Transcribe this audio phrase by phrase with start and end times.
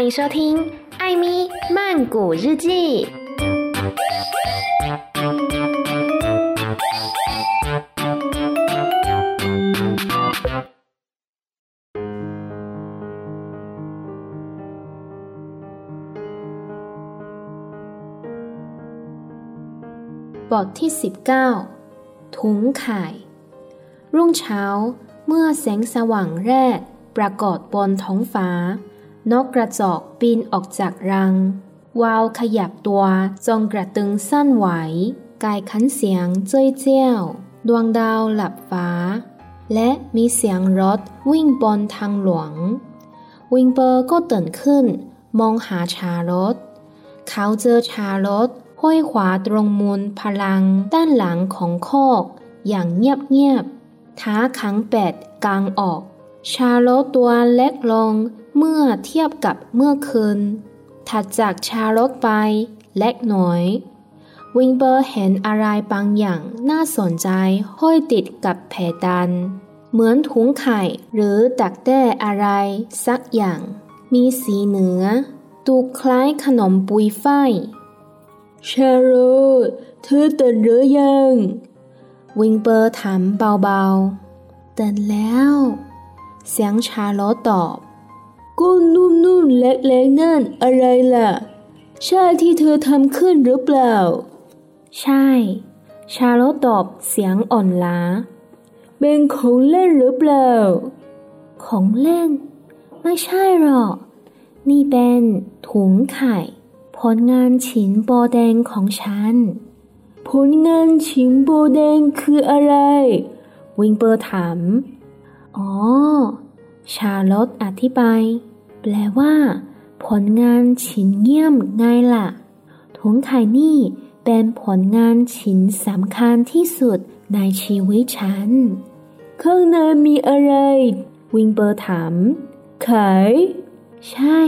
[0.00, 0.56] 欢迎收听《
[0.98, 3.06] 艾咪曼谷日记》。
[20.50, 20.90] บทที่
[21.62, 23.04] 19 ถุงไข่
[24.14, 24.64] รุ่งเช้า
[25.26, 26.78] เมื่อแสงสว่างแรก
[27.16, 28.48] ปรากฏบนท้องฟ้า
[29.31, 31.33] นกกระจอกบินออกจากรัง
[32.01, 33.03] วาวขยับตัว
[33.47, 34.67] จงกระตึงสั้นไหว
[35.43, 37.09] กายขันเสียงเจ้ยเจ้า
[37.67, 38.89] ดวงดาวหลับฟ้า
[39.73, 40.99] และมีเสียงรถ
[41.31, 42.53] วิ่งบนทางหลวง
[43.53, 44.85] วิงเปอร์ก็ตื่นขึ้น
[45.39, 46.55] มองหาชารถ
[47.29, 48.49] เขาเจอชารถ
[48.81, 52.23] ห้อยขวาตรงมูลพลังด้านหลังของโคก
[52.67, 55.13] อย่างเงียบๆท้าขังเป็ด
[55.45, 56.01] กลางออก
[56.51, 58.13] ชาโลตัวเล็กลง
[58.57, 60.39] เมื่อเทียบกับเมื่อคืน
[61.09, 62.27] ถัดจากชาโลไป
[62.97, 63.63] เล็กน้อย
[64.57, 67.29] วิงเบอร์เห็นอะไรบางอย่างน่าสนใจ
[67.79, 68.73] ห้อยติดกับเพ
[69.05, 69.29] ดาน
[69.91, 70.81] เหมือนถุงไข่
[71.13, 72.47] หรือดักแด้อะไร
[73.05, 73.59] สักอย่าง
[74.13, 75.03] มีสีเหนือ
[75.65, 77.51] ดูคล้ายขนมปุยฝ้าย
[78.69, 79.11] ชาโร
[80.03, 81.33] เธอตื่นหรือยัง
[82.39, 85.53] วิงเปอร์ถามเบาๆตื่นแล้ว
[86.49, 87.77] เสียงชาโลตอบ
[88.61, 91.31] ก้นนุ่มๆเล็กๆนั่นอะไรล่ะ
[92.05, 93.95] ใช่ที่เธอทำขึ้นหรือเปล่า
[95.01, 95.25] ใช่
[96.13, 97.99] ชาโลตอบเสียงอ่อนล้า
[98.99, 100.51] เป็นของเล่นหรือเปล่า
[101.65, 102.29] ของเล่น
[103.01, 103.95] ไม่ใช่หรอก
[104.69, 105.21] นี่เป็น
[105.69, 106.37] ถุงไข่
[106.97, 109.35] ผลงานฉินโบแดงของฉัน
[110.29, 112.75] ผลงานฉินโบแดงคืออะไร
[113.79, 114.59] วิงเปอร์ถาม
[115.57, 115.69] อ๋อ
[116.93, 118.21] ชาลอตอธิบาย
[118.81, 119.33] แปลว่า
[120.05, 122.27] ผลงานฉินเยี่ยมไงล่ะ
[122.97, 123.77] ถุงไข่นี่
[124.25, 126.99] เป็นผลงานชิ้นสำคัญที่สุด
[127.33, 128.49] ในชีวิตฉัน
[129.41, 130.53] ข้างในมีอะไร
[131.35, 132.13] วิงเปอร์ถาม
[132.83, 133.11] ไข่
[134.09, 134.41] ใช่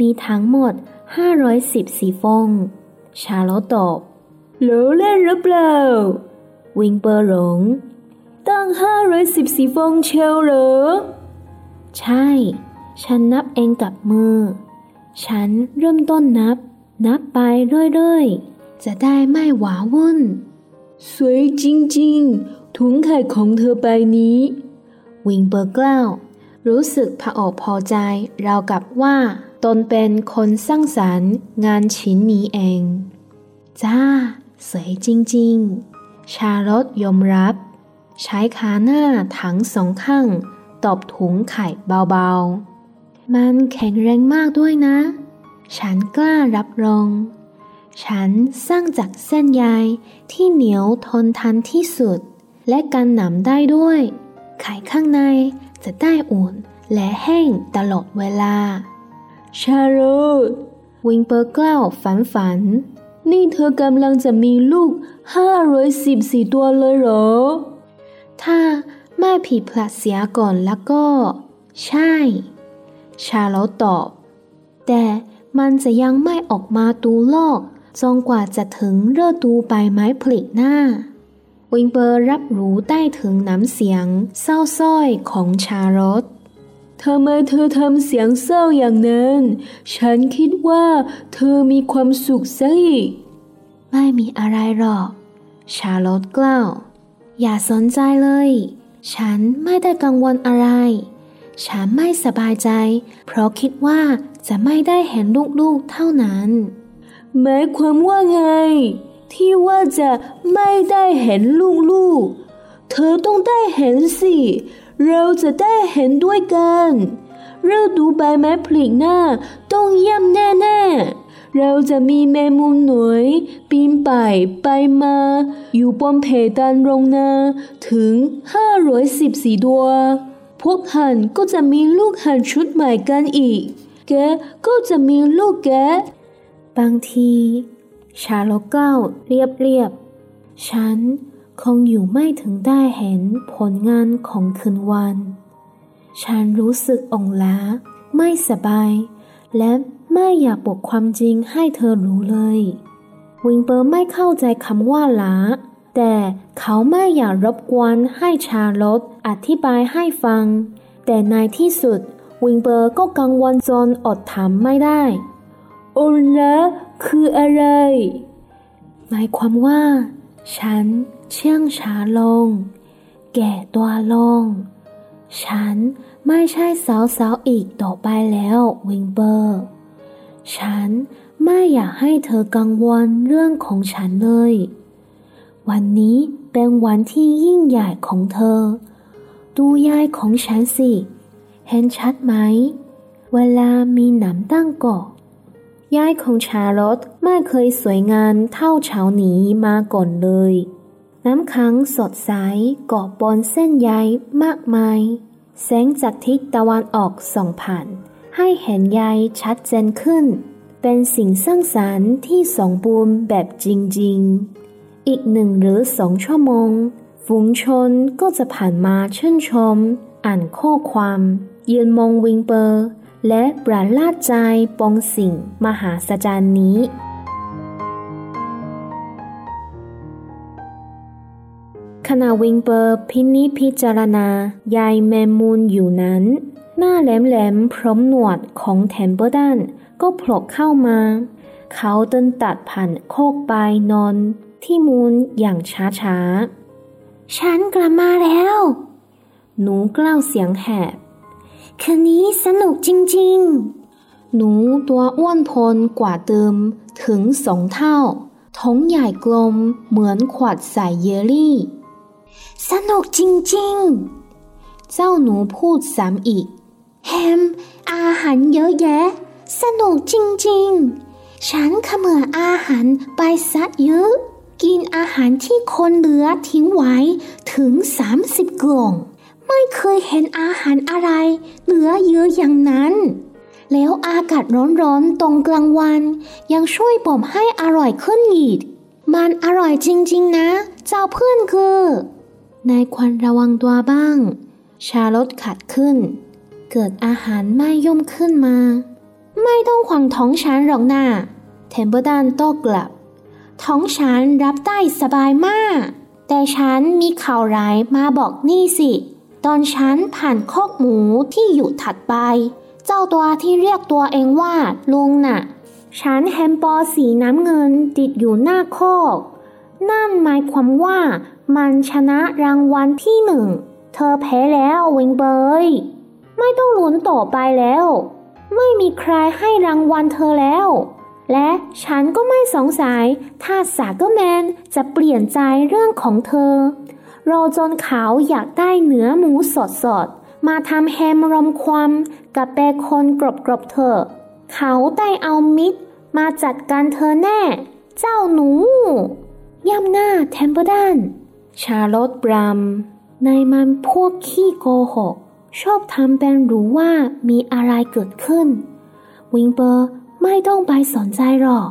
[0.00, 0.72] มีทั้งหมด
[1.16, 2.48] ห้าร้อยสิบสี่ฟอง
[3.22, 3.98] ชาโลตอบ
[4.62, 5.76] หลเล่นหรือเปล่า
[6.80, 7.60] วิงเปอร์หลง
[8.48, 10.70] ตั้งห้าร้อยสิบสี่ฟองเชลเหรอ
[11.98, 12.26] ใช่
[13.02, 14.36] ฉันนับเองกับมือ
[15.24, 16.56] ฉันเริ่มต้นนับ
[17.06, 17.38] นับไป
[17.94, 20.18] เรื่อยๆ จะได้ไม่หวาวุ่น
[21.12, 21.64] สวยจ
[21.98, 23.86] ริงๆ ถุงไข่ของเธอใบ
[24.16, 24.38] นี้
[25.26, 26.08] วิงเปอร์กล่าว
[26.68, 27.96] รู้สึกพออกพอใจ
[28.46, 29.16] ราวกับว่า
[29.64, 31.32] ตนเป็นคนสร้างสรรค์
[31.64, 32.82] งานชิ้นนี้เอง
[33.82, 34.00] จ้า
[34.68, 37.54] สวยจริงๆ ชาลอตยอมรับ
[38.22, 39.02] ใช้ขาหน้า
[39.38, 40.26] ถังสองข้าง
[40.84, 41.66] ตบถุงไข่
[42.10, 42.71] เบาๆ
[43.34, 44.98] มันแข็งแรงมากด้วยนะ
[45.78, 47.08] ฉันกล้ารับรอง
[48.04, 48.30] ฉัน
[48.68, 49.64] สร้างจากเส้นใย
[50.32, 52.18] ที่เหนียวทนทันที่สุด
[52.68, 54.00] และกันหนำได้ด้วย
[54.60, 55.20] ไข่ข้างใน
[55.84, 56.54] จะได้อุ่น
[56.94, 58.56] และแห้งตลอดเวลา
[59.60, 59.98] ชาโร
[60.48, 60.50] ต
[61.06, 62.58] วิงเปอร์กล่าวฝันฝัน
[63.30, 64.90] นี่เธอกำลังจะมีลูก
[65.34, 67.30] ห้าร้อยสิบสี่ตัวเลยเหรอ
[68.42, 68.60] ถ้า
[69.18, 71.04] ไม่ผิดพลัดเสียก่อนแล้วก็
[71.86, 72.14] ใช่
[73.26, 74.06] ชาโลตอบ
[74.86, 75.04] แต่
[75.58, 77.60] มันจะยังไม่ออกมาตูลอก
[78.00, 80.76] จนกว่าจะถึงฤดูใบไม้ผลิหน้า
[81.72, 84.06] วิงเปอร์รับรู้ได้ถึงน้ำเสียง
[84.42, 86.24] เศร้าส้อยของชาโรต
[87.02, 89.40] ทำไมเธอทำเสียงเศร้าอย่างนั้น
[89.94, 90.86] ฉันคิดว่า
[91.34, 93.08] เธอมีความสุขซะอีก
[93.90, 95.08] ไม่มีอะไรหรอก
[95.74, 96.68] ชาลอตกล่าว
[97.40, 98.50] อย่าสนใจเลย
[99.12, 100.68] ฉันไม่ได้กังวลอะไร
[101.66, 102.70] ฉันไม่สบายใจ
[103.26, 104.00] เพราะคิดว่า
[104.48, 105.26] จะไม่ได้เห็น
[105.60, 106.50] ลูกๆเท่านั้น
[107.40, 108.42] หมายความว่าไง
[109.32, 110.10] ที่ว่าจะ
[110.52, 111.42] ไม่ได้เห็น
[111.90, 114.36] ลูกๆ เธอต้องได้เห็นสิ
[115.06, 116.90] เราจะได้เห็นด้วยกัน
[117.70, 119.18] ฤดูใบไม้ผลิหน้า
[119.72, 123.24] ต้องเยี่ยมแน่ๆ เราจะมีแมมุมหน่วย
[123.70, 124.66] ปีนป่ายไป
[125.02, 125.16] มา
[125.76, 126.26] อยู่บนเพ
[126.58, 127.30] ดานโรงนา
[127.88, 128.14] ถึง
[128.90, 129.84] 514ตัว
[130.62, 133.62] พวกหันก็จะมีลูกหันชุดใหม่กันอีก
[134.08, 134.12] แก
[134.66, 135.70] ก็จะมีลูกแก
[136.78, 137.32] บางที
[138.22, 138.90] ชาโลเก้า
[139.26, 139.90] เรียบเรียบ
[140.68, 140.98] ฉัน
[141.62, 143.22] คงอยู่ไม่ถึงได้เห็น
[143.52, 145.16] ผลงานของคืนวัน
[146.22, 147.56] ฉันรู้สึกองล้า
[148.16, 148.92] ไม่สบาย
[149.56, 149.72] และ
[150.12, 152.60] ไม่อยากบอกความจริงให้เธอรู้เลย
[153.46, 155.36] วิงเปอร์ไม่เข้าใจคำว่าล้า
[155.96, 156.14] แต่
[156.58, 160.44] เขาไม่อยากรบกวนให้ชาลอตอธิบายให้ฟัง
[161.06, 162.00] แต่ในที่สุด
[162.44, 165.02] วิงเบอร์ก็กังวลจนอดถามไม่ได้
[165.94, 166.00] โอ
[166.38, 166.56] ละ
[167.04, 167.64] คืออะไร
[169.08, 169.82] หมายความว่า
[170.56, 170.84] ฉัน
[171.32, 172.46] เชื่องช้าลง
[173.34, 174.42] แก่ตัวลง
[175.42, 175.76] ฉัน
[176.26, 179.60] ไม่ใช่สาวๆอีกต่อไปแล้ววิงเบอร์
[180.56, 180.88] ฉัน
[181.44, 184.54] ไม่อยากให้เธอกังวลเรื่องของฉันเลย
[185.70, 186.18] วันนี้
[186.52, 188.60] เป็นวันที่ยิ่งใหญ่ของเธอ
[189.56, 190.92] ดูยายของฉันสิ
[191.68, 192.34] เห็นชัดไหม
[193.34, 195.04] เวลามีหนามตั้งเกาะ
[195.96, 200.54] ยายของชาลอตไม่เคยสวยงามเท่าเช้านี้มาก่อนเลย
[201.26, 202.32] น้ำค้างสดใส
[202.88, 203.90] เกาะบนเส้นใย
[204.42, 205.00] มากมาย
[205.62, 207.86] แสงจากทิศตะวันออกส่องผ่าน
[208.36, 209.02] ให้เห็นใย
[209.40, 210.24] ชัดเจนขึ้น
[210.82, 213.66] เป็นสิ่งสร้างสรรค์ที่สมบูรณ์แบบจ
[214.00, 214.71] ริงๆ
[215.08, 216.70] อีกหนึ่งหรือสองชั่วโมง
[217.26, 217.90] ฝูงชน
[218.20, 219.76] ก็จะผ่านมาชื่นชม
[220.26, 221.20] อ่านข้อความ
[221.70, 222.82] ยืนมองวิงเปอร์
[223.28, 224.34] และประหลาดใจ
[224.78, 225.34] ปองสิ่ง
[225.64, 226.78] มหาศจรรย์นี้
[232.08, 234.28] ขณะวิลเบอร์พินิจพิจารณา
[234.76, 236.24] ใยแมงมุมอยู่นั้น
[236.78, 239.58] หน้าแหลมๆพร้อมหนวดของเทมเปิลตัน
[240.00, 240.98] ก็โผล่เข้ามา
[241.74, 243.52] เขาเดินตัดผ่านคอกไป
[243.92, 244.16] นอน
[244.64, 245.58] ที่มุมอย่าง
[246.00, 248.58] ช้าๆฉันกลับมาแล้ว
[249.60, 250.94] หนูกล่าวเสียงแหบ
[251.80, 254.52] คืนนี้สนุกจริงๆ หนู
[254.88, 256.54] ตัวอ้วนพีกว่าเดิม
[257.04, 257.98] ถึงสองเท่า
[258.58, 259.56] ท้องใหญ่กลม
[259.90, 261.56] เหมือนขวดใส่เยลลี่
[262.70, 263.20] สนุกจ
[263.54, 266.46] ริงๆ เจ้าหนูพูดซ้ำอีก
[267.08, 267.40] แฮม
[267.92, 269.02] อาหารเยอะแยะ
[269.60, 270.14] สนุกจ
[270.48, 272.86] ริงๆ ฉันขมืออาหาร
[273.16, 273.20] ไป
[273.52, 274.12] ซัดเยอะ
[274.62, 276.96] กินอาหารที่คนเหลือทิ้งไว้
[277.54, 277.72] ถึง
[278.16, 278.92] 30 กล่อง
[279.46, 281.10] ไม่เคยเห็นอาหารอะไร
[281.64, 282.94] เหลือเยอะอย่างนั้น
[283.72, 284.44] แล้วอากาศ
[284.80, 286.00] ร้อนๆตรงกลางวัน
[286.52, 288.58] ยังช่วยบ่มให้อร่อยขึ้นอีก
[289.14, 290.48] มันอร่อยจริงๆนะ
[290.86, 291.80] เจ้าเพื่อนคือ
[292.70, 294.16] นายควันระวังตัวบ้าง
[294.86, 295.96] ชาลดขัดขึ้น
[296.72, 298.56] เกิดอาหารไม่ย่อมขึ้นมา
[299.42, 301.04] ไม่ต้องขวางท้องฉันหรอกนะ่า
[301.70, 302.90] เทมเบอร์ดันโต้กลับ
[303.66, 305.80] ท้องฉันรับได้สบายมาก
[306.28, 308.90] แต่ฉันมีข่าวร้ายมาบอกนี่สิ
[309.44, 310.96] ตอนฉันผ่านคอกหมู
[311.34, 312.14] ที่อยู่ถัดไป
[312.86, 314.54] เจ้าตัวที่เรียกตัวเองว่า
[314.92, 315.40] ลุงน่ะ
[316.00, 319.16] ฉันเห็นโบสีน้ำเงินติดอยู่หน้าคอก
[319.90, 320.98] นั่นหมายความว่า
[321.56, 323.46] มันชนะรางวัลที่หนึ่ง
[323.94, 325.24] เธอแพ้แล้ววิลเบ
[325.64, 325.66] อร์
[326.38, 327.86] ไม่ต้องลุ้นต่อไปแล้ว
[328.54, 330.68] ไม่มีใครให้รางวัลเธอแล้ว
[331.32, 331.48] และ
[331.84, 333.04] ฉันก็ไม่สงสัย
[333.42, 334.42] ถ้าซักเกอร์แมน
[334.74, 336.54] จะเปลี่ยนใจเรื่องของเธอ
[337.30, 339.32] รอจนเขาอยากได้เนื้อหมู
[339.82, 341.90] สดๆ มาทำแฮมรมควัน
[342.36, 343.96] กับเบคอนกรอบๆเธอ
[344.54, 345.74] เขาได้เอามีด
[346.16, 347.40] มาจัดการเธอแน่
[347.98, 348.50] เจ้าหนู
[349.68, 350.96] เงียบน่าเทมเปิลตัน
[351.62, 352.60] ชาร์ล็อตปราม
[353.26, 355.14] นายมันพวกขี้โกหก
[355.60, 356.90] ชอบทำเป็นรู้ว่า
[357.28, 358.48] มีอะไรเกิดขึ้น
[359.34, 359.86] วิลเบอร์
[360.22, 361.70] ไม่ต้องไปสนใจหรอก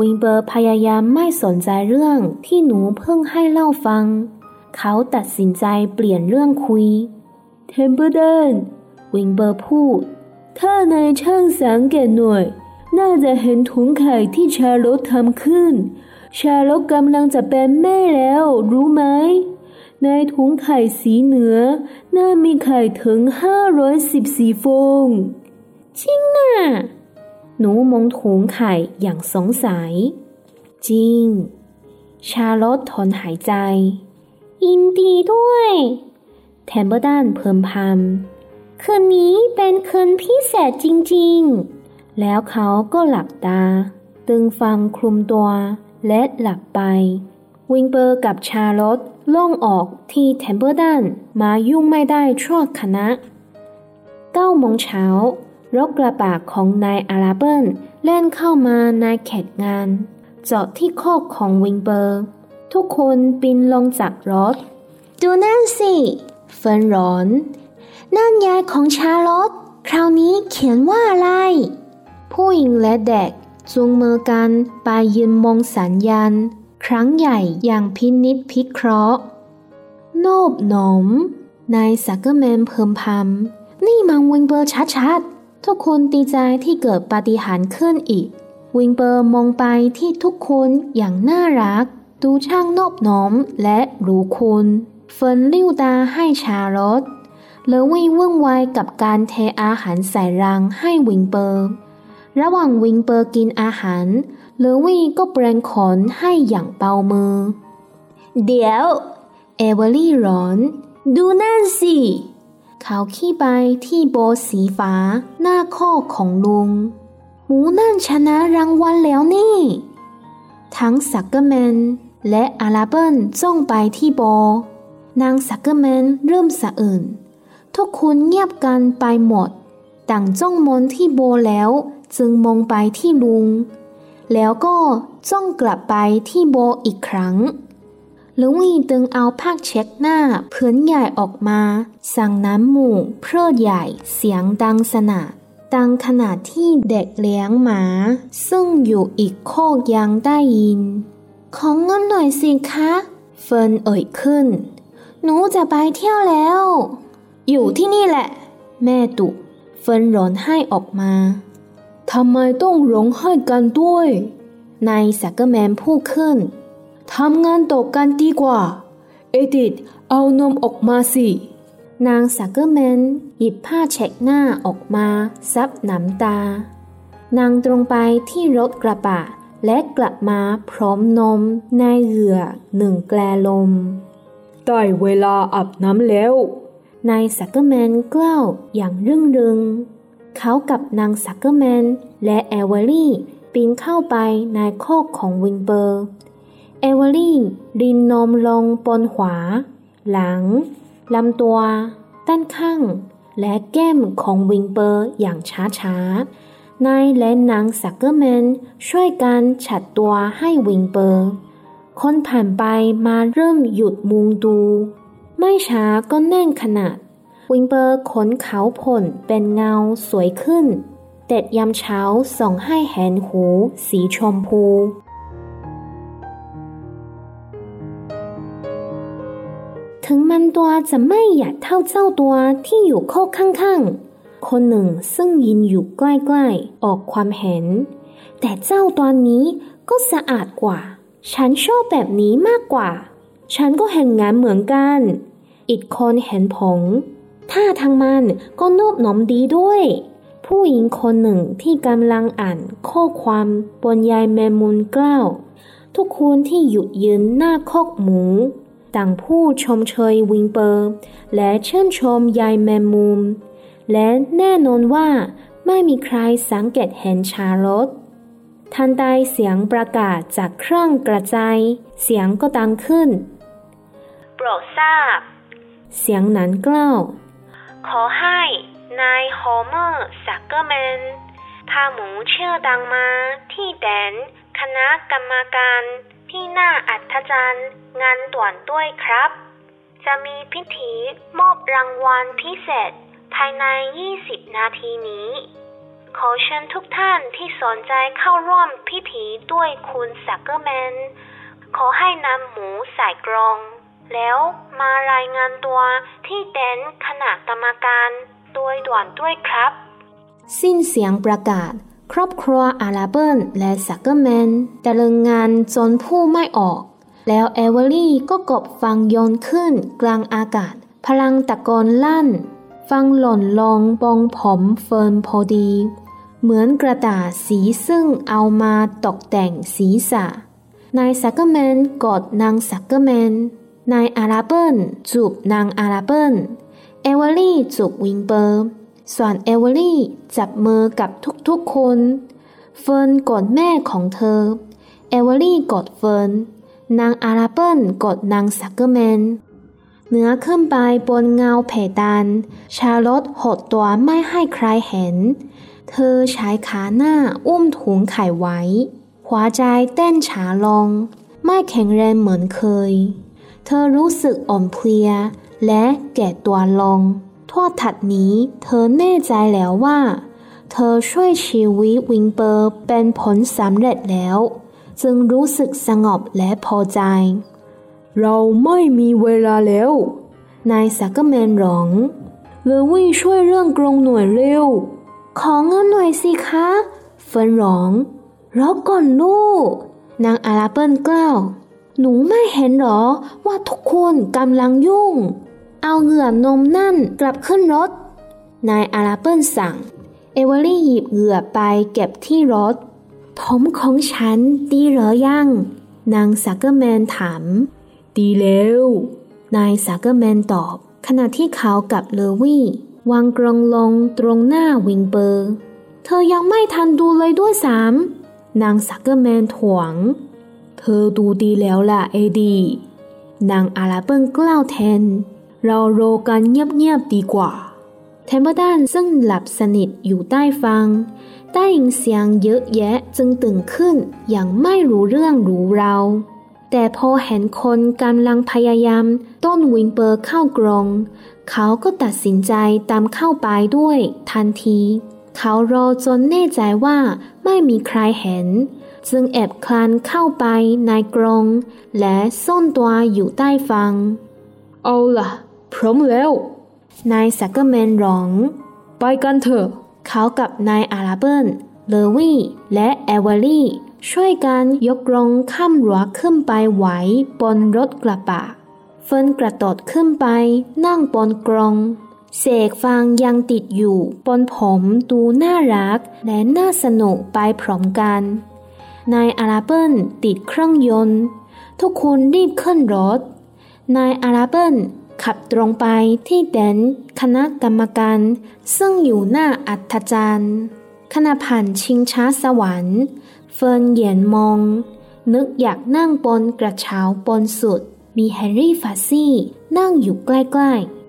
[0.00, 4.04] วิงเปอร์พยายามไม่สนใจเรื่องที่หนูเพิ่งให้เล่าฟัง
[4.76, 5.64] เขาตัดสินใจ
[5.94, 6.86] เปลี่ยนเรื่องคุย
[7.68, 8.20] เทมเปอร์เด
[8.50, 8.52] น
[9.14, 10.00] วิงเบอร์พูด
[10.58, 12.44] ถ้านายช่างสังเกตหน่อย
[12.98, 15.74] น่าจะเห็นถุงไข่ที่ชาลอตทำขึ้น
[16.38, 19.02] ชาลอตกำลังจะเป็นแม่แล้ว รู้ไหม
[20.02, 21.58] ในถุงไข่สีเหนือ
[22.16, 23.20] น่ามีไข่ถึง
[23.92, 25.06] 514ฟอง
[26.00, 26.54] จริงน่ะ
[27.58, 29.92] หนูมองถุงไข่อย่างสงสัย
[30.88, 31.24] จริง
[32.28, 33.52] ชาร์ล็อตถอนหายใจ
[34.64, 35.70] ยินดีด้วย
[36.66, 43.62] แทมเบอร์ดันเพิ่มพำคืนนี้เป็นคืนพิเศษจริงๆ แล้วเขาก็หลับตา
[44.28, 45.48] ดึงฟางคลุมตัว
[46.08, 46.80] และหลับไป
[47.72, 48.98] วิลเบอร์กับชาร์ล็อต
[49.34, 51.02] โล่งอกที่เทมเปิลตัน
[51.40, 53.06] มายุ่งไม่ได้ชั่วขณะ
[54.32, 55.04] เก้าโมงเช้า
[55.76, 57.64] รถกระบะของนายอาราเบิล
[58.04, 59.88] แล่นเข้ามาในเขตงาน
[60.48, 62.20] จอดที่คอกของวิลเบอร์
[62.72, 64.54] ทุกคนปีนลงจากรถ
[65.22, 65.94] ดูนั่นสิ
[66.56, 67.26] เฟิร์นร้อง
[68.16, 69.50] นั่นใยของชาร์ล็อต
[69.88, 71.28] คราวนี้เขียนว่าอะไร
[72.32, 73.30] ผู้ใหญ่และเด็ก
[73.72, 74.50] จูงมือกัน
[74.84, 76.32] ไปยืนมองสัญญาณ
[76.84, 79.20] ครั้งใหม่อย่างพินิจพิเคราะห์
[80.18, 81.06] นอบน้อม
[81.74, 85.33] นายซักเกอร์แมนพึมพำนี่มันวิลเบอร์ชัดๆ
[85.64, 88.26] ทุกคนดีใจที่เกิดปาฏิหาริย์ขึ้นอีก
[88.76, 89.64] วิลเบอร์มองไป
[89.98, 91.84] ที่ทุกคนอย่างน่ารัก
[92.22, 94.66] ดูช่างนอบน้อมและรู้คุณ
[95.14, 97.02] เฟิร์นหลิ่วตาให้ชาร์ล็อต
[97.68, 101.66] เลอร์วี่วุ่นวายกับการเทอาหารใส่รางให้วิลเบอร์
[102.40, 104.06] ระหว่างวิลเบอร์กินอาหาร
[104.60, 107.34] เลอร์วี่ก็แปรงขนให้อย่างเบามือ
[108.44, 108.84] เดี๋ยว
[109.56, 110.58] เอเวอรี่ร้อง
[111.16, 111.96] ดูนั่นสิ
[112.86, 113.46] เขาชี้ไป
[113.86, 114.16] ที่โบ
[114.48, 114.94] สีฟ้า
[115.40, 116.70] หน้าคอกของลุง
[117.46, 119.56] หมูนั่นชนะรางวัลแล้วนี่
[120.76, 121.76] ทั้งซักเกอร์แมน
[122.30, 124.22] และอาราเบิลจ้องไปที่โบ
[125.22, 127.02] นางซักเกอร์แมนเริ่มสะอื้น
[127.76, 129.50] ทุกคนเงียบกันไปหมด
[130.10, 131.70] ต่างจ้องมนที่โบแล้ว
[132.16, 133.46] จึงมองไปที่ลุง
[134.32, 134.76] แล้วก็
[135.30, 135.94] จ้องกลับไป
[136.28, 137.36] ที่โบอีกครั้ง
[138.40, 140.18] ลุงอีตึงเอาผ้าเช็ดหน้า
[140.52, 141.60] พื้นใหญ่ออกมา
[142.14, 142.90] สั่งน้ำหมู
[143.22, 143.82] เพื่อใหญ่
[144.14, 145.30] เสียงดังสนาด
[145.74, 147.82] ดังขนาดที่เด็กเลี้ยงหมา
[148.48, 150.80] ซึ่งอยู่อีกโคกยังได้ยิน
[151.56, 152.92] ของเงินหน่อยสิคะ
[153.42, 154.46] เฟิร์นเอ่ยขึ้น
[155.22, 156.62] หนูจะไปเที่ยวแล้ว
[157.50, 158.28] อยู่ที่นี่แหละ
[158.84, 159.28] แม่ดุ
[159.80, 161.12] เฟิร์นร้องไห้ออกมา
[162.12, 164.08] ทำไมต้องร้องไห้กันด้วย
[164.88, 166.36] นายซักเกอร์แมนพูดขึ้น
[167.12, 168.60] ทำงานต่อกันดีกว่า
[169.32, 169.72] เอดิท
[170.10, 171.28] เอานมออกมาสิ
[172.06, 173.00] นางซักเกอร์แมน
[173.38, 175.06] หยิบผ้าเช็ดหน้าออกมา
[175.52, 176.38] ซับน้ำตา
[177.38, 177.94] นางตรงไป
[178.30, 179.20] ที่รถกระบะ
[179.64, 181.40] และกลับมาพร้อมนม
[181.78, 182.38] ในเหยือก
[182.76, 183.70] หนึ่งแกลลอน
[184.66, 186.34] ได้เวลาอาบน้ำแล้ว
[187.10, 188.44] นายซักเกอร์แมนกล่าว
[188.76, 189.58] อย่างรื่นเริง
[190.36, 191.84] เขากับนางซักเกอร์แมน
[192.24, 193.10] และเอเวอรี่
[193.52, 194.16] ปีนเข้าไป
[194.54, 196.02] ในคอกของวิลเบอร์
[196.86, 197.38] เอเวอรี่
[197.80, 199.36] รินนมลงบนหัว
[200.10, 200.42] หลัง
[201.14, 201.58] ลำตัว
[202.26, 202.80] ด้านข้าง
[203.40, 205.38] และแก้มของวิลเบอร์อย่าง
[205.78, 208.44] ช้าๆนายและนางซักเกอร์แมน
[208.88, 211.26] ช่วยกันขัดตัวให้วิลเบอร์
[212.00, 212.64] คนผ่านไป
[213.06, 214.58] มาเริ่มหยุดมุงดู
[215.38, 216.96] ไม่ช้าก็แน่นขนัด
[217.52, 219.74] วิลเบอร์ขนขาวผ่องเป็นเงา
[220.08, 220.66] สวยขึ้น
[221.26, 222.00] แดดยามเช้า
[222.38, 223.44] ส่องให้เห็นหู
[223.86, 224.64] สีชมพู
[230.08, 232.34] ถึงมันตัวจะไม่ใหญ่เท่าเจ้าตัว
[232.66, 236.02] ที่อยู่โคกข้างๆ คนหนึ่งซึ่งยินอยู่ใก
[236.36, 237.64] ล้ๆ ออกความเห็น
[238.40, 239.44] แต่เจ้าตัวนี้
[239.88, 240.78] ก็สะอาดกว่า
[241.32, 242.90] ฉันชอบแบบนี้มากกว่า
[243.54, 245.00] ฉันก็เห็นงานเหมือนกัน
[245.70, 246.80] อีกคนเห็นผง
[247.52, 248.24] ถ้าทางมัน
[248.60, 249.82] ก็นอบน้อมดีด้วย
[250.46, 252.58] ผู้หญิงคนหนึ่งที่กำลังอ่าน
[252.88, 253.46] ข้อความ
[253.82, 255.26] บนยายแมมุนกล้าว
[255.96, 258.22] ทุกคนที่หยุดยืนหน้าคอกหมู
[258.96, 260.88] ต่างผู้ชมเชยวิงเปอร์
[261.34, 263.20] และเชื่นชมยายแมมมุม
[263.92, 265.08] และแน่นอนว่า
[265.66, 266.16] ไม่มีใคร
[266.50, 267.88] สังเกตเห็นชาลอต
[268.74, 271.58] ทันใดเสียงประกาศจากเครื่องกระจาย
[272.02, 273.08] เสียงก็ดังขึ้น
[274.36, 275.18] โปรดทราบ
[275.98, 277.00] เสียงนั้นกล่าว
[277.88, 278.40] ขอให้
[279.00, 281.00] นายโฮเมอร์ซักเกอร์แมน
[281.70, 283.06] พาหมูชื่อดังมา
[283.52, 284.12] ที่แดน
[284.58, 285.82] คณะกรรมการ
[286.38, 287.68] ที่น่าอัศจรรย์
[288.02, 289.30] งานด่วนด้วยครับ
[290.04, 290.92] จะมีพิธี
[291.38, 292.92] มอบรางวัลพิเศษ
[293.34, 293.64] ภายใน
[294.10, 295.28] 20 นาทีนี้
[296.16, 300.94] ขอเชิญทุกท่านที่สนใจเข้าร่วมพิธีด้วยคุณสักเกอร์แมน
[301.76, 303.58] ขอให้นำหมูใส่กรอง
[304.14, 304.38] แล้ว
[304.80, 305.80] มารายงานตัว
[306.26, 308.10] ที่เต็นท์คณะกรรมการ
[308.54, 309.72] โดยด่วนด้วยครับ
[310.60, 311.74] สิ้นเสียงประกาศ
[312.12, 314.48] ครอบครัวอาราเบิลและซักเกอร์แมน
[314.86, 316.80] ดำเนินงานจนพูดไม่ออก
[317.28, 320.74] แล้วเอเวอรี่ก็กอบฟางโยนขึ้นกลางอากาศ
[321.06, 322.28] พลางตะโกนลั่น
[322.90, 325.70] ฟางหล่นลงบนผมเฟิร์นพอดี
[326.42, 328.74] เหมือนกระดาษสีซึ่งเอามา
[329.06, 330.24] ตกแต่งศีรษะ
[330.98, 333.32] นายซักเกอร์แมนกอดนางซักเกอร์แมน
[333.92, 334.76] นายอาราเบิล
[335.10, 336.34] จูบนางอาราเบิล
[337.02, 338.64] เอเวอรี่จูบวิลเบอร์
[339.14, 339.98] ส่วนเอเวอรี่
[340.36, 341.10] จับมือกับ
[341.48, 341.98] ทุกๆคน
[342.80, 344.40] เฟิร์นกอดแม่ของเธอ
[345.10, 346.30] เอเวอรี่กอดเฟิร์น
[346.98, 349.20] นางอาราเบิลกอดนางซักเกอร์แมน
[350.10, 350.76] เหนือขึ้นไป
[351.08, 352.26] บนเงาเพดาน
[352.76, 355.16] ชาลอตหดตัวไม่ให้ใครเห็น
[355.90, 357.14] เธอใช้ขาหน้า
[357.46, 358.60] อุ้มถุงไข่ไว้
[359.28, 359.62] หัวใจ
[359.94, 360.88] เต้นช้าลง
[361.44, 362.92] ไม่แข็งแรงเหมือนเคย
[363.64, 365.10] เธอรู้สึกอ่อนเพลีย
[365.66, 365.84] และ
[366.14, 367.00] แก่ตัวลง
[367.56, 369.98] ทั่วถัดนี้เธอแน่ใจแล้วว่า
[370.70, 374.38] เธอช่วยชีวิตวิงเปอร์เป็นผลสำเร็จแล้ว
[375.02, 377.00] จึงรู้สึกสงบและพอใจ
[378.20, 379.92] เราไม่มีเวลาแล้ว
[380.70, 381.88] นายสักเกอร์แมนร้อง
[382.64, 384.64] เลวี่ช่วยเรื่องกรงหน่วยเร็ว
[385.38, 386.68] ขอเงินหน่อยสิคะ
[387.26, 387.90] เฟิร์นร้อง
[388.58, 389.68] รอก่อนลูก
[390.24, 391.38] นางอาราเบิลกล่าว
[391.98, 393.02] หนูไม่เห็นหรอ
[393.46, 395.14] ว่าทุกคนกำลังยุ่ง
[395.86, 397.90] เอาเหยือกนมนั่นกลับขึ้นรถ
[398.68, 399.74] นายอาราเบิลสั่ง
[400.34, 401.58] เอเวอรี่หยิบเหยือกไป
[401.92, 402.74] เก็บที่รถ
[403.40, 404.38] ผมของฉัน
[404.72, 405.48] ดีหรือยัง
[406.14, 407.42] นางซักเกอร์แมนถาม
[408.18, 408.82] ดีแล้ว
[409.56, 410.76] นายซักเกอร์แมนตอบ
[411.06, 412.64] ขณะที่เขากับเลวี่
[413.10, 415.46] วางกรงลงตรงหน้าวิลเบอร์
[416.04, 417.92] เธอยังไม่ทันดูเลยด้วยซ้ำ
[418.62, 419.92] นางซักเกอร์แมนท้วง
[420.78, 422.56] เธอดูดีแล้วล่ะเอดี
[423.50, 425.02] นางอาราเบิลกล่าวแทน
[425.64, 427.50] เรารอกันเงียบๆดีกว่า
[428.26, 430.86] เทมเปิลตันซึ่งหลับสนิทอยู่ใต้ฟาง
[431.52, 433.96] ได้ยินเสียงเยอะแยะจึงตื่นขึ้น
[434.30, 436.04] อย่างไม่รู้เรื่องรู้ราว
[436.70, 439.04] แต่พอเห็นคนกำลังพยายาม
[439.44, 440.86] ต้อนวิลเบอร์เข้ากรง
[441.50, 442.52] เขาก็ตัดสินใจ
[442.90, 443.98] ตามเข้าไปด้วย
[444.30, 444.80] ทันที
[445.36, 446.98] เขารอจนแน่ใจว่า
[447.44, 448.46] ไม่มีใครเห็น
[449.08, 450.46] จึงแอบคลานเข้าไป
[450.86, 451.46] ในกรง
[452.00, 453.92] และซ่อนตัวอยู่ใต้ฟาง
[454.84, 455.28] เอาล่ะ
[455.74, 456.30] พร้อมแล้ว
[457.12, 458.30] นายซักเกอร์แมนร้อง
[458.98, 459.66] ไปกันเถอะ
[460.06, 461.46] เขากับนายอาราเบิล
[461.88, 462.38] เลวี่
[462.74, 463.66] และเอเวอรี่
[464.10, 466.86] ช่วยกันยกกรงข้ามรั้วขึ้นไปไว้
[467.40, 468.42] บนรถกระบะ
[469.04, 470.26] เฟินกระโดดขึ้นไป
[470.84, 471.74] นั่งบนกรง
[472.38, 478.22] เสกฟางยังติดอยู่บนผมดูน่ารักและน่าสนุกไปพร้อมกัน
[479.14, 479.92] นายอาราเบิล
[480.24, 481.20] ติดเครื่องยนต์
[481.80, 483.20] ทุกคนรีบขึ้นรถ
[483.96, 484.74] นายอาราเบิล
[485.22, 485.86] ขับตรงไป
[486.28, 486.78] ที่เด่น
[487.20, 488.20] คณะกรรมการ
[488.76, 490.56] ซึ่งอยู่หน้าอัฐจันทร์
[491.14, 493.00] ขณะผ่านชิงช้าสวรรค์
[493.54, 494.60] เฟิร์นเหยียนมอง
[495.34, 497.80] นึกอยากนั่งบนกระเช้าบนสุด
[498.16, 499.32] มีแฮร์รี่ฟาซี่
[499.78, 500.30] นั่งอยู่ใก
[500.60, 501.03] ล้ๆ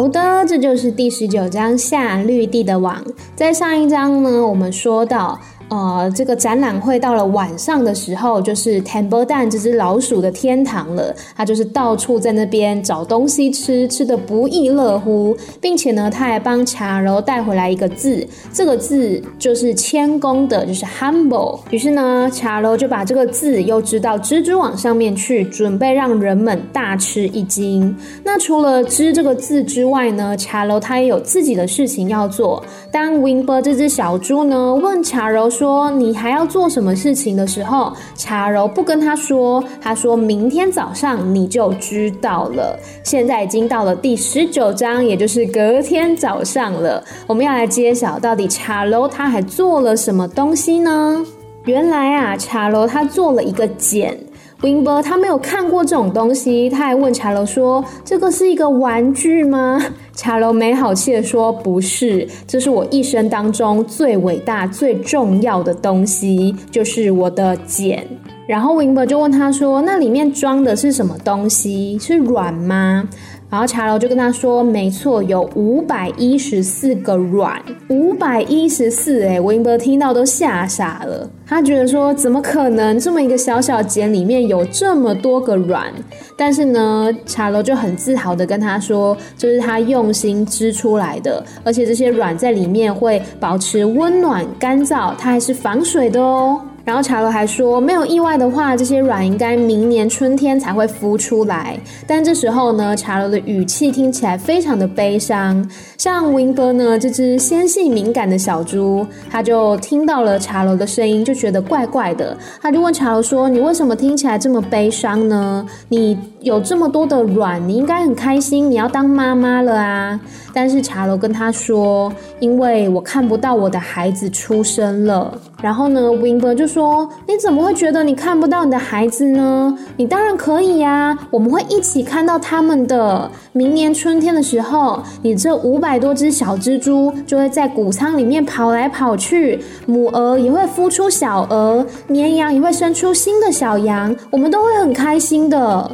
[0.00, 3.04] 好的，这就是第十九章下绿地的网。
[3.36, 5.38] 在上一章呢，我们说到。
[5.70, 11.14] 呃，这个展览会到了晚上的时候，就是 t e m b l e 蛋这只老鼠的天堂了。
[11.36, 21.60] 它就是到处在那边找东西吃，吃的不亦乐乎，并且呢，他还帮茶柔带回来一个字，这个字就是谦恭的，就是 humble。
[21.70, 27.96] 于是呢，茶柔就把这个字又织到蜘蛛网上面去，准备让人们大吃一惊。
[28.24, 32.60] 那除了织这个字之外呢，茶柔他也有自己的事情要做。
[32.90, 35.48] 当 Wimber 这只小猪呢问茶柔。
[35.60, 42.78] 说你还要做什么事情的时候，茶柔不跟他说，他说明天早上你就知道了。
[43.04, 47.04] 现在已经到了第十九章，也就是隔天早上了。
[47.26, 51.22] 我们要来揭晓到底茶柔他还做了什么东西呢？
[51.66, 54.18] 原来啊，茶柔他做了一个茧。
[54.62, 59.80] Winber 他没有看过这种东西，他还问茶楼说：“这个是一个玩具吗？”
[60.14, 68.06] 茶楼没好气的说：“不是，这是我一生当中最伟大、最重要的东西，就是我的茧。”
[68.46, 71.96] 然后 Winber 就问他说：“那里面装的是什么东西？
[71.98, 73.08] 是软吗？”
[73.50, 81.28] 然后茶楼就跟他说：“没错，有五百一十四个卵，五百一十四。”哎，维伯听到都吓傻了。
[81.44, 82.96] 他觉得说：“怎么可能？
[83.00, 85.92] 这么一个小小茧里面有这么多个卵？”
[86.38, 96.60] 但是呢，茶楼就很自豪的跟他说：“这是他用心织出来的，而且这些卵在里面会保持温暖、干燥，它还是防水的哦。”
[96.90, 101.78] 然后茶罗还说，没有意外的话，这些卵应该明年春天才会孵出来。
[102.04, 105.64] 但这时候呢，茶罗的语气听起来非常的悲伤。
[105.96, 112.36] 像 w i n b e r 呢，这只纤细敏感的小猪，他就听到了茶罗的声音，就觉得怪怪的。
[112.60, 115.64] 他就问茶罗说：“你为什么听起来这么悲伤呢？
[115.90, 120.18] 你有这么多的卵，你应该很开心，你要当妈妈了啊！”
[120.52, 125.32] 但是茶楼跟他说：“因为我看不到我的孩子出生了。”
[125.62, 129.76] 然后呢，Wimber 就说：“你怎么会觉得你看不到你的孩子呢？
[129.96, 133.30] 你当然可以呀，我们会一起看到他们的。
[133.52, 145.90] 明年春天的时候，你这五百多只小蜘蛛就会在谷仓里面跑来跑去，母鹅也会孵出小鹅，绵羊也会生出新的小羊，我们都会很开心的。”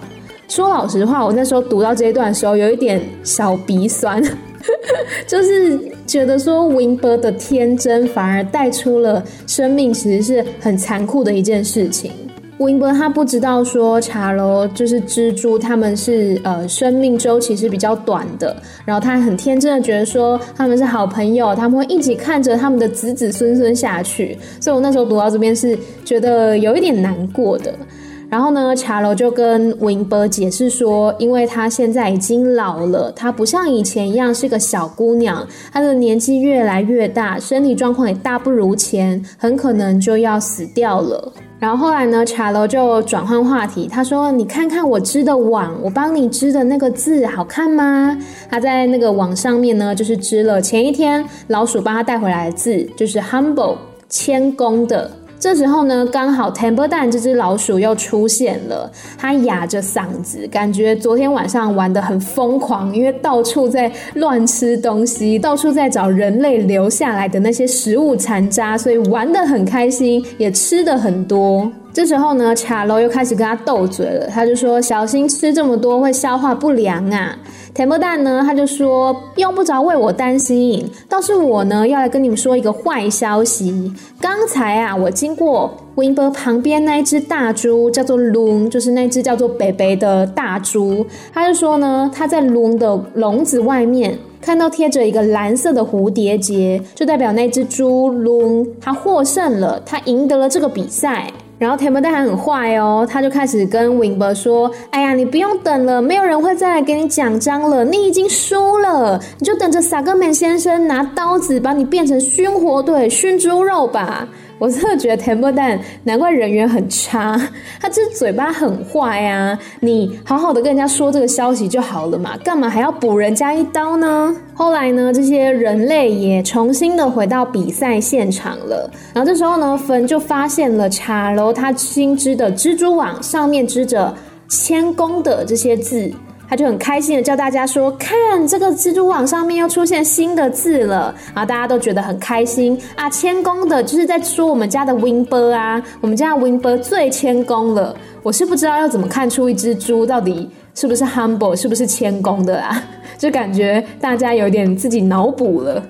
[0.49, 4.23] 说老实话，我那时候读到这一段的时候，有一点小鼻酸，
[5.27, 12.13] 就是觉得说 Wimber 的天真反而带出了生命其实是很残酷的一件事情。
[12.59, 18.57] Wimber 他不知道说茶楼就是蜘蛛，他们是呃生命周期是比较短的，
[18.87, 24.39] 然后他很天真的觉得说他们是好朋友，他们会一起看着他们的子子孙孙下去。
[24.59, 27.75] 所以我那时候读到这边是觉得有一点难过的。
[28.29, 41.33] 然后呢，茶楼就跟 Winber 解释说，因为她现在已经老了，她不像以前一样是个小姑娘，她的年纪越来越大，身体状况也大不如前，很可能就要死掉了。
[41.59, 48.15] 然后后来呢，茶楼就转换话题，他说：“你看看我织的网，我帮你织的那个字好看吗？”
[48.51, 53.77] 他在那个网上面呢，就是织了前一天老鼠帮他带回来的字，就是 humble
[54.09, 55.11] 谦恭的。
[55.39, 58.91] 这时候呢，刚好 Temper Dan 这只老鼠又出现了。
[59.19, 71.71] 它哑着嗓子，感觉昨天晚上玩的很疯狂，因为到处在乱吃东西，到处在找人类留下来的那些食物残渣，所以玩的很开心，也吃的很多。
[71.97, 74.27] 这时候呢，卡楼又开始跟他斗嘴了。
[74.27, 77.35] 他就说：“小心吃这么多会消化不良啊！”
[77.73, 83.95] 甜不蛋呢，他就说：“用不着为我担心，倒是我呢要来跟你们说一个坏消息。
[84.21, 91.07] 刚才啊，我经过 Winber 旁边那一只大猪，叫做 Loon，就是那只叫做北北的大猪。
[91.33, 117.39] 他就说呢，他在 Loon 的笼子外面看到贴着一个蓝色的蝴蝶结，就代表那只猪 Loon 他获胜了，他赢得了这个比赛。”然后 t e m 还很坏哦，他就开始跟 Winber 说：“哎呀，你不用等了，没有人会再来给你奖章了，你已经输了，你就等着萨格曼先生拿刀子把你变成熏火腿、熏猪肉吧。”我真的觉得 Temple Dan 难怪人缘很差，
[117.79, 119.59] 他这嘴巴很坏啊！
[119.81, 124.35] 你好好的跟人家说这个消息就好了嘛，干嘛还要补人家一刀呢？
[124.55, 128.91] 后来呢，这些人类也重新的回到比赛现场了。
[129.13, 134.15] 然后这时候呢，芬就发现了茶楼他新织的蜘蛛网上面织着
[134.49, 136.11] “谦恭”的这些字。
[136.49, 143.11] 他就很开心的叫大家说：“看，这个蜘蛛网上面又出现新的字了。”然后大家都觉得很开心啊！
[143.11, 147.95] 谦恭的，就是在说我们家的 Winber 啊，我们家的 Winber 最谦恭了。
[148.23, 152.83] 我是不知道要怎么看出一只猪到底是不是 humble，是不是谦恭的啊？
[153.19, 155.83] 就感觉大家有点自己脑补了。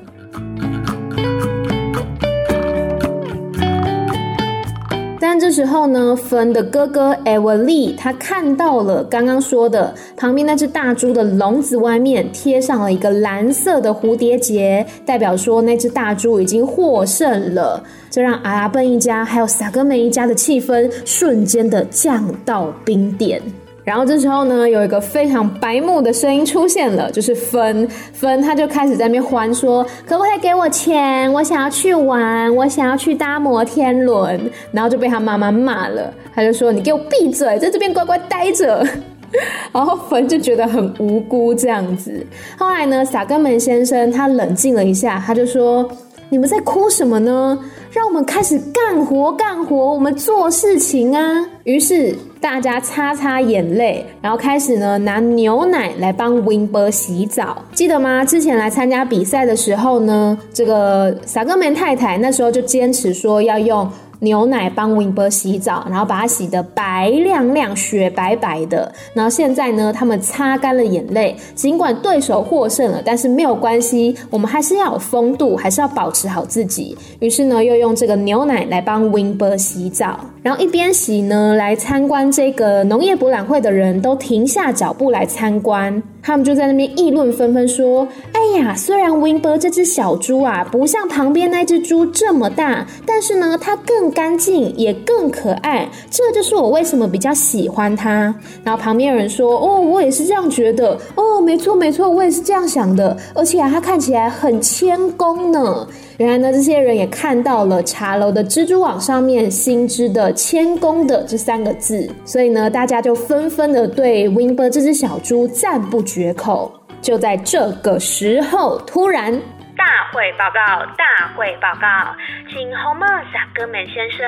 [5.39, 17.83] 这时候呢，芬的哥哥艾文利他看到了刚刚说的旁边那只大猪的笼子外面贴上了一个蓝色的蝴蝶结，代表说那只大猪已经获胜了。
[18.11, 23.43] 这让阿拉奔一家还有萨格梅一家的气氛瞬间的降到冰点。
[23.87, 31.33] 然后这时候呢，有一个非常白目的声音出现了，就是芬芬，他就开始在那边欢说：“可不可以给我钱？
[31.33, 38.85] 我想要去玩，我想要去搭摩天轮。”然后就被他妈妈骂了，他就说：“你给我闭嘴，在这边乖乖待着。”
[39.73, 42.27] 然后芬就觉得很无辜这样子。
[42.59, 45.89] 后来呢，萨根门先生他冷静了一下，他就说
[46.29, 47.57] ：“你们在哭什么呢？
[47.97, 52.15] 让我们开始干活干活，我们做事情啊！”于是。
[52.39, 58.25] 大家擦擦眼泪，然后开始呢拿牛奶来帮 Winber 洗澡，记得吗？
[58.25, 63.91] 之前来参加比赛的时候呢，这个萨格门太太那时候就坚持说要用。
[64.21, 68.93] 牛奶帮 Winber 洗澡，然后把它洗得白亮亮、雪白白的。
[69.15, 76.97] 然后现在呢，他们擦干了眼泪，尽管对手获胜了，但是没有关系，我们还是要有风度，还是要保持好自己。
[77.21, 86.01] 于是呢，又用这个牛奶来帮 Winber 洗澡，然后一边洗呢，来参观这个农业博览会的人都停下脚步来参观。
[86.23, 95.89] 他们就在那边议论纷纷，说：“哎呀，虽然 Winber 这只小猪啊，不像旁边那只猪这么大，但是呢，它更干净，也更可爱。
[96.13, 98.33] 这就是我为什么比较喜欢它。”
[98.63, 100.97] 然后旁边有人说：“哦，我也是这样觉得。
[101.17, 103.17] 哦，没错没错，我也是这样想的。
[103.35, 105.85] 而且啊，它看起来很谦恭呢。”
[106.19, 116.73] 原来呢，这些人也看到了茶楼的蜘蛛网上面新织的“谦恭”的这三个字，所以呢，大家就纷纷的对 Winber 这只小猪赞不绝口。
[117.03, 119.39] 就在这个时候，突然。
[119.77, 122.17] 大会报告，大会报告，
[122.51, 124.27] 请 Homer 萨格门先生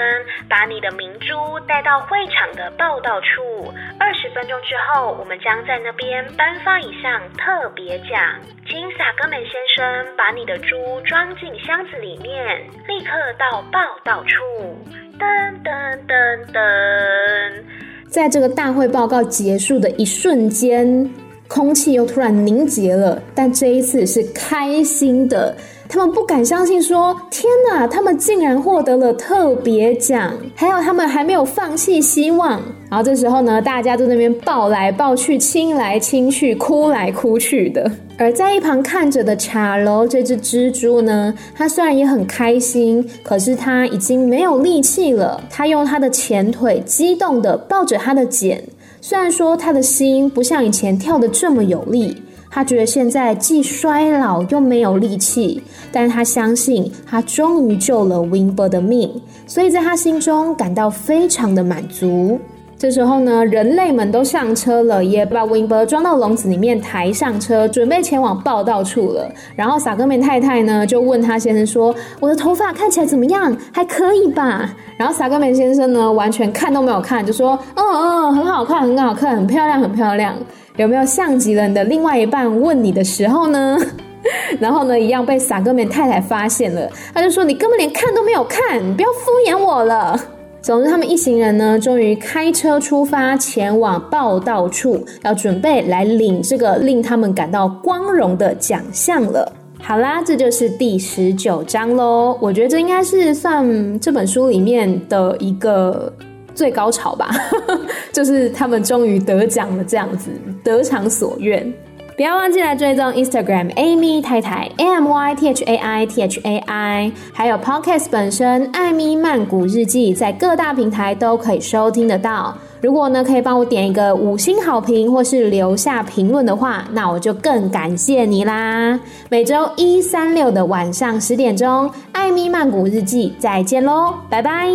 [0.49, 3.73] 把你的明珠带到会场的报道处。
[3.99, 8.21] 二十分钟之后，我们将在那边颁发一项特别奖。
[8.67, 14.45] 请萨哥们先生把你的珠装进箱子里面，立刻到报道处。
[15.19, 17.65] 噔噔噔噔，
[18.07, 21.11] 在这个大会报告结束的一瞬间。
[21.49, 25.57] 空气又突然凝结了，但这一次是开心的。
[25.91, 32.61] 他们不敢相信，说：“天哪，他们竟然获得了特别奖！”还有，他们还没有放弃希望。
[32.91, 37.91] 然后这时候呢，大家都在那边抱来抱去、亲来亲去、哭来哭去的。
[38.19, 45.43] 而在一旁看着的茶楼这只蜘蛛呢，它虽然也很开心，可是它已经没有力气了。
[45.49, 48.63] 它用它的前腿激动地抱着它的茧，
[49.01, 52.17] 虽然说他的心不像以前跳得这么有力，
[52.51, 59.11] 他觉得现在既衰老又没有力气，但是他相信他终于救了 Wimber 的命，
[59.47, 62.39] 所以在他心中感到非常的满足。
[62.79, 69.29] 这时候呢，人类们都上车了，也把 Wimber 装到笼子里面，抬上车，准备前往报道处了。
[69.57, 73.57] 然后萨格梅太太呢，就问他先生说：“我的头发看起来怎么样？
[73.73, 80.37] 还可以吧？”然后萨格梅先生呢，完全看都没有看，就说：“嗯嗯，很好看，很好看，很漂亮，很漂亮。
[80.77, 83.77] 有没有像极了你的另外一半问你的时候呢？”
[84.61, 90.17] 然后呢，一样被萨格梅太太发现了，他就说：“你根本连看都没有看，你不要敷衍我了。”
[90.61, 99.51] 总之，他们一行人呢，终于开车出发，前往报道处，要准备来领这个令他们感到光荣的奖项了。
[99.81, 102.37] 好啦，这就是第十九章喽。
[102.43, 106.13] 我觉得这应该是算这本书里面的一个
[106.55, 107.31] 最高潮吧，
[108.13, 110.31] 就是他们终于得奖了，这样子
[110.65, 111.73] 得偿所愿。
[112.19, 118.07] 不要忘记来追踪 Instagram Amy 太太 A M Y T H A I T H A I，还有 Podcast
[118.11, 122.53] 本身艾米曼谷日记，在各大平台都可以收听得到。
[122.81, 128.99] 如果呢可以帮我点一个五星好评，或是留下评论的话，那我就更感谢你啦。
[129.31, 134.69] 每周一、三、六的晚上十点钟，艾米曼谷日记再见喽，拜拜。